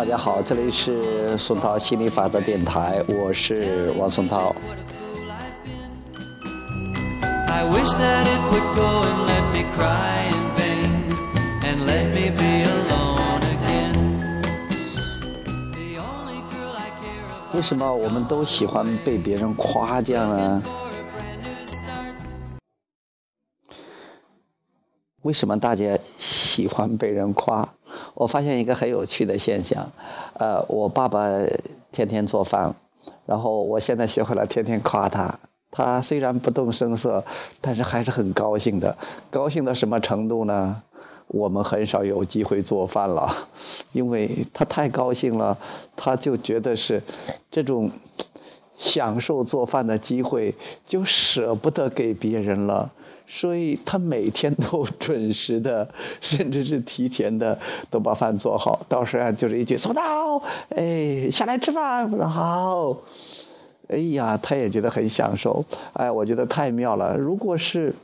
[0.00, 4.50] 大家好，这里是宋涛心理法则电台，我是王松涛。
[17.52, 20.62] 为什么我们都喜欢被别人夸奖呢？
[25.20, 27.68] 为什么大家喜欢被人夸？
[28.20, 29.92] 我发现一个很有趣的现象，
[30.34, 31.26] 呃，我爸爸
[31.90, 32.74] 天天做饭，
[33.24, 35.38] 然后我现在学会了天天夸他。
[35.70, 37.24] 他虽然不动声色，
[37.62, 38.98] 但是还是很高兴的。
[39.30, 40.82] 高兴到什么程度呢？
[41.28, 43.48] 我们很少有机会做饭了，
[43.92, 45.56] 因为他太高兴了，
[45.96, 47.02] 他就觉得是
[47.50, 47.90] 这种
[48.76, 52.90] 享受做饭的机会，就舍不得给别人了。
[53.32, 58.84] 所以他每天都准时的，甚至是提前的都把饭做好。
[58.88, 60.42] 到时候就是一句“收到”，
[60.74, 62.96] 哎，下来吃饭，我说好。
[63.88, 65.64] 哎呀，他也觉得很享受。
[65.92, 67.16] 哎，我觉得太妙了。
[67.16, 67.94] 如果是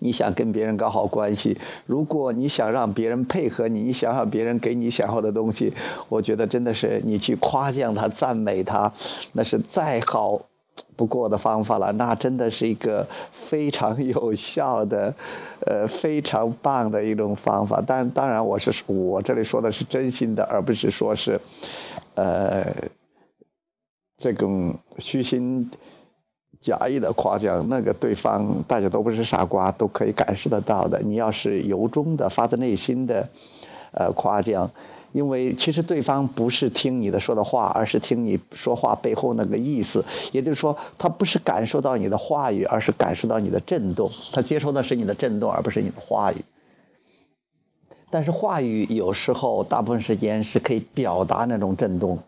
[0.00, 5.72] 你想跟别人搞好关系，如果你想让别人配合你，你想让别人给你想要的东西，
[6.10, 8.92] 我觉得真的是你去夸奖他、赞美他，
[9.32, 10.42] 那是再好。
[10.96, 15.14] 不过的方法了，那真的是一个非常有效的，
[15.66, 17.82] 呃，非常棒的一种方法。
[17.86, 21.40] 但当然，我是我这里说的是真心的，而不是说是，
[22.14, 22.74] 呃，
[24.18, 25.70] 这种虚心
[26.60, 27.66] 假意的夸奖。
[27.68, 31.00] 那个对方大家都不是傻瓜，都可以感受得到的。
[31.02, 33.28] 你要是由衷的、发自内心的，
[33.92, 34.70] 呃，夸奖。
[35.12, 40.04] 因为其实对方不是听你的说的话，而是听你说话背后那个意思。
[40.32, 44.10] 也就是说，他不是感受到你的话语，而是感受到你的震动。
[44.32, 46.44] 他接收的是你的震动，而不是你的话语。
[48.10, 52.18] 但是话语有时候大部分时间是可以表达那种震动。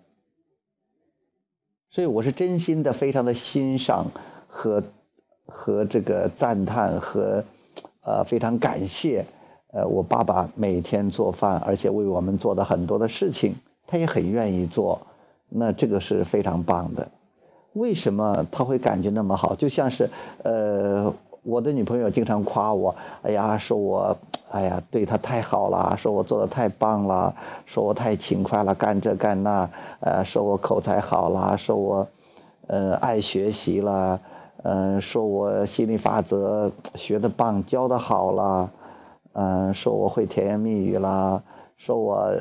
[1.91, 4.11] 所以我是真心的、非常的欣赏
[4.49, 4.83] 和
[5.47, 7.45] 和这个赞叹和
[8.03, 9.27] 呃非常感谢。
[9.75, 13.57] 呃，我爸爸每天做饭，而且为我们做的很多的事情，
[13.89, 15.01] 他也很愿意做，
[15.49, 17.09] 那这个是非常棒的。
[17.73, 19.57] 为什么他会感觉那么好？
[19.57, 20.09] 就像是，
[20.45, 24.17] 呃，我的女朋友经常夸我，哎呀，说我，
[24.53, 27.35] 哎呀，对她太好了，说我做的太棒了，
[27.67, 29.69] 说我太勤快了，干这干那，
[29.99, 32.07] 呃，说我口才好了，说我，
[32.69, 34.21] 呃，爱学习了，
[34.63, 38.71] 嗯，说我心理法则学的棒，教的好了。
[39.35, 41.43] 嗯，说我会甜言蜜语啦，
[41.77, 42.33] 说我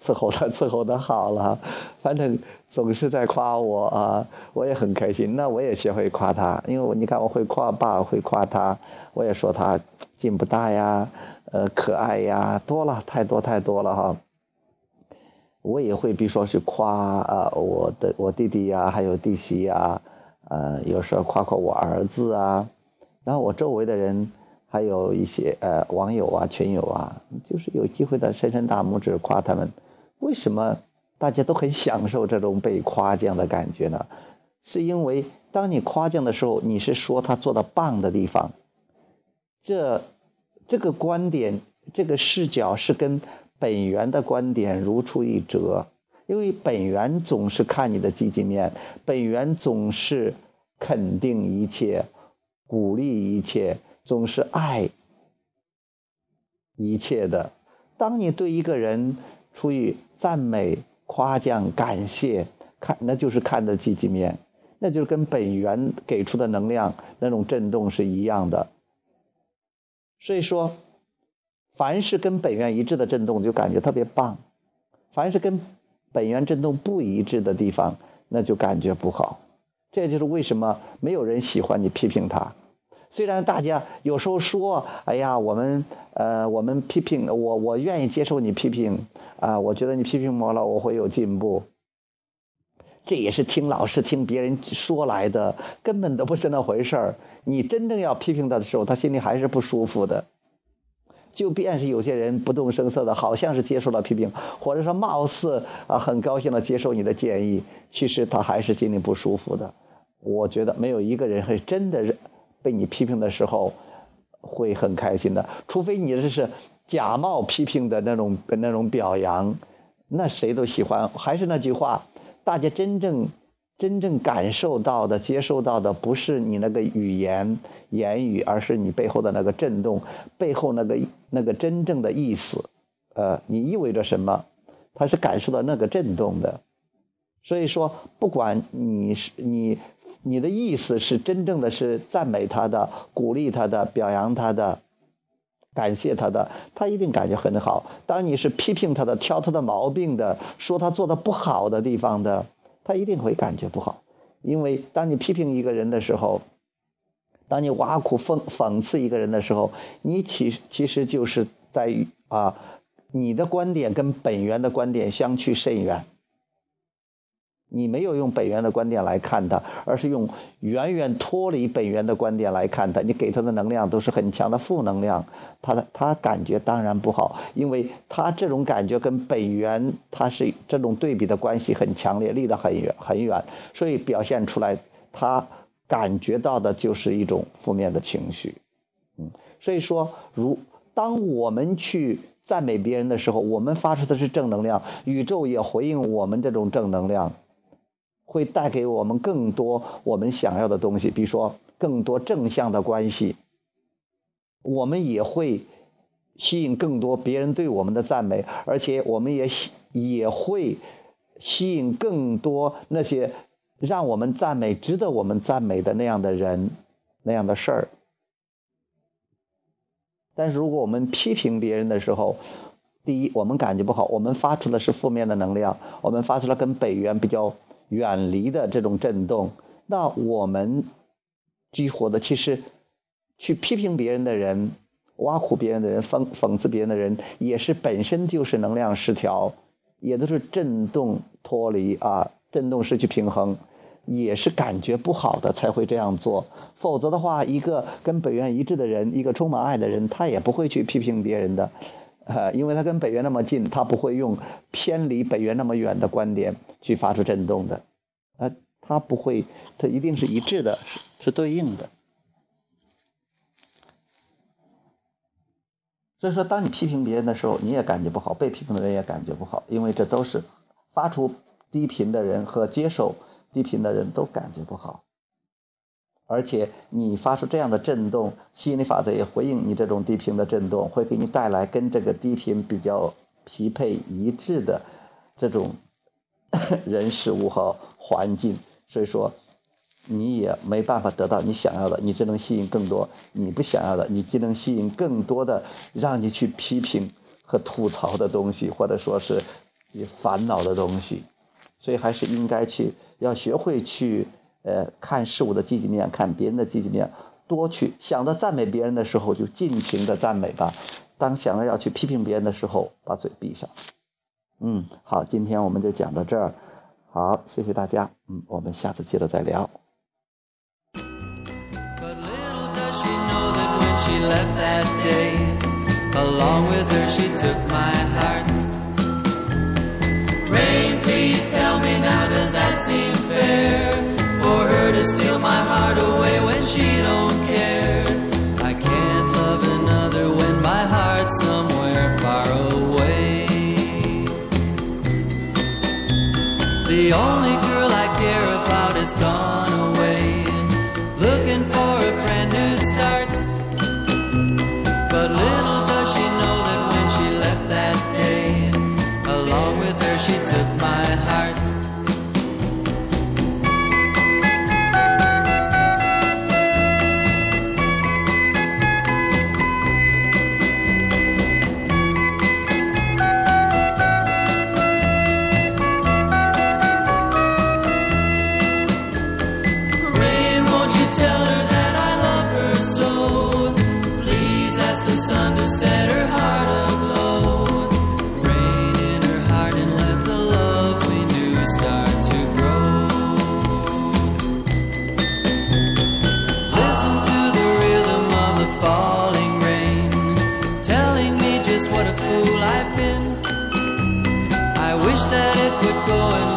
[0.00, 1.58] 伺候他 伺候的好了，
[2.02, 5.34] 反正总是在夸我啊，我也很开心。
[5.34, 8.78] 那我也学会夸他，因为我你看我会夸爸，会夸他，
[9.12, 9.80] 我也说他
[10.16, 11.08] 劲不大呀，
[11.50, 14.16] 呃，可爱呀，多了太多太多了哈。
[15.62, 20.00] 我也会，比如说是夸啊我的我弟弟呀，还有弟媳呀，
[20.48, 22.68] 呃，有时候夸夸我儿子啊，
[23.24, 24.30] 然后我周围的人。
[24.68, 29.70] 还有一些呃网友啊群友啊，就是有机会的伸伸大拇指夸他们。
[30.18, 30.78] 为什么
[31.18, 34.06] 大家都很享受这种被夸奖的感觉呢？
[34.64, 38.50] 是因为当你夸奖的时候，你是说他做的棒的地方。
[39.62, 40.02] 这
[40.68, 41.60] 这个观点，
[41.94, 43.20] 这个视角是跟
[43.58, 45.86] 本源的观点如出一辙。
[46.26, 48.72] 因为本源总是看你的积极面，
[49.04, 50.34] 本源总是
[50.80, 52.06] 肯定一切，
[52.66, 53.76] 鼓励一切。
[54.06, 54.88] 总是爱
[56.76, 57.52] 一切的。
[57.98, 59.16] 当你对一个人
[59.52, 62.46] 出于赞美、夸奖、感谢，
[62.80, 64.38] 看那就是看的积极面，
[64.78, 68.68] 那就是跟本源给出的能量那种震动是一样的。
[70.20, 70.76] 所以说，
[71.74, 74.36] 凡是跟本源一致的震动，就感觉特别棒；
[75.12, 75.60] 凡是跟
[76.12, 77.96] 本源震动不一致的地方，
[78.28, 79.40] 那就感觉不好。
[79.90, 82.54] 这就是为什么没有人喜欢你批评他。
[83.08, 89.06] 虽然大家有时候说，哎呀，我们呃，我们批评我，我愿意接受你批评
[89.38, 91.62] 啊，我觉得你批评我了，我会有进步。
[93.04, 97.14] 这也是听老师听别人说来的，根本都不是那回事儿。
[97.44, 100.24] 你真正要批评他的时候，他心里还是不舒服的。
[101.32, 109.72] 就便是有些人不动声色的，好像是接受了批评，或者说貌似啊很高兴的接受你的建议，其实他还是心里不舒服的。
[110.20, 112.16] 我觉得没有一个人会真的认。
[112.66, 113.74] 被你批评的时候，
[114.40, 115.48] 会很开心的。
[115.68, 116.50] 除非你这是
[116.88, 119.56] 假冒批评的那种那种表扬，
[120.08, 121.08] 那谁都喜欢。
[121.10, 122.06] 还是那句话，
[122.42, 123.28] 大家真正
[123.78, 127.60] 真正感受到的、接受到的，不是你那个语言
[127.90, 130.02] 言语，而是你背后的那个震动，
[130.36, 130.98] 背后那个
[131.30, 132.64] 那个真正的意思。
[133.14, 134.44] 呃，你意味着什么？
[134.92, 136.62] 他是感受到那个震动的。
[137.46, 139.78] 所以说，不管你是你
[140.22, 144.80] 你的意思是真正的是赞美他的、鼓励他的、表扬他的、
[145.72, 147.86] 感谢他的，他一定感觉很好。
[148.06, 152.46] 当你是批评他的、挑他的毛病的、说他做的不好的地方的，
[152.82, 154.02] 他一定会感觉不好。
[154.42, 156.40] 因为当你批评一个人的时候，
[157.46, 159.70] 当你挖苦讽讽刺一个人的时候，
[160.02, 162.56] 你其其实就是在于啊，
[163.12, 166.06] 你的观点跟本源的观点相去甚远。
[167.68, 170.28] 你没有用本源的观点来看他，而是用
[170.60, 173.00] 远远脱离本源的观点来看他。
[173.02, 175.26] 你给他的能量都是很强的负能量，
[175.60, 184.78] 他的他感觉当然不好，因为他这种感觉跟本源他是这种对比的关系很强烈，离得很远很远，所以表现出来
[185.12, 185.48] 他
[185.88, 188.54] 感觉到的就是一种负面的情绪。
[189.18, 189.30] 嗯，
[189.60, 190.58] 所以说，如
[190.94, 197.32] 当我们去赞美别人的时候，我们发出的是正能量，宇宙也回应我们这种正能量。
[198.26, 203.36] 会带给我们更多我们想要的东西，比如说更多正向的关系。
[204.62, 205.60] 我们也会
[206.36, 209.48] 吸引更多别人对我们的赞美，而且我们也
[209.92, 210.78] 也会
[211.38, 213.32] 吸引更多那些
[213.78, 216.70] 让我们赞美、值得我们赞美的那样的人、
[217.22, 217.88] 那样的事儿。
[220.34, 222.36] 但是如果我们批评别人的时候，
[223.04, 227.54] 第一，我们感觉不好，我们发出的是负面的能量，我们发出了跟北元比较。
[227.88, 229.52] 远离的这种震动，
[229.86, 230.84] 那我们
[231.72, 232.62] 激活的，其实
[233.38, 234.72] 去批评别人的人、
[235.16, 239.52] 挖苦别人的人、讽讽刺别人的人，也是本身就是能量失调，
[240.00, 243.56] 也都是震动脱离啊，震动失去平衡，
[244.04, 246.46] 也是感觉不好的才会这样做。
[246.76, 251.70] 否则的话，一个跟本源一致的人，一个充满爱的人，他也不会去批评别人的。
[252.26, 254.36] 呃，因为他跟北约那么近，他不会用
[254.72, 257.84] 偏离北约那么远的观点去发出震动的，
[258.36, 258.50] 呃，
[258.80, 259.44] 他不会，
[259.78, 261.88] 他一定是一致的，是是对应的。
[266.18, 270.42] 所以说，当你批评别人的时候，你也感觉不好，被批评的人也感觉不好，因为这都是
[270.92, 271.32] 发出
[271.70, 273.14] 低频的人和接受
[273.52, 275.04] 低频的人都感觉不好。
[276.28, 283.14] 而且你发出这样的震动，吸引力法则也回应你这种低频的震动，会给你带来跟这个低频比较
[283.44, 284.82] 匹配一致的
[285.38, 285.76] 这种
[286.84, 288.58] 人事物和环境。
[288.88, 289.34] 所以说，
[290.06, 295.62] 你也没办法得到你想要的，你只能吸引更多你不想要的，你只能吸引更多的
[295.92, 297.12] 让你去批评
[297.44, 299.44] 和吐槽的东西，或者说是
[299.92, 301.22] 你烦恼的东西。
[301.78, 304.26] 所以还是应该去要学会去。
[304.66, 307.12] 呃，看事物的积极面，看别人的积极面，
[307.46, 310.72] 多去想到赞美别人的时候，就尽情的赞美吧；
[311.18, 313.70] 当想到要去批评别人的时候，把嘴闭上。
[314.58, 316.54] 嗯，好，今天我们就讲到这儿。
[317.12, 318.10] 好，谢谢大家。
[318.28, 319.70] 嗯，我们下次接着再聊。
[327.36, 328.46] steal my heart
[335.98, 338.04] away when she don't care.
[338.70, 343.46] I can't love another when my heart's somewhere far away.
[346.92, 349.55] The only girl I care about is gone
[405.30, 406.55] that it would go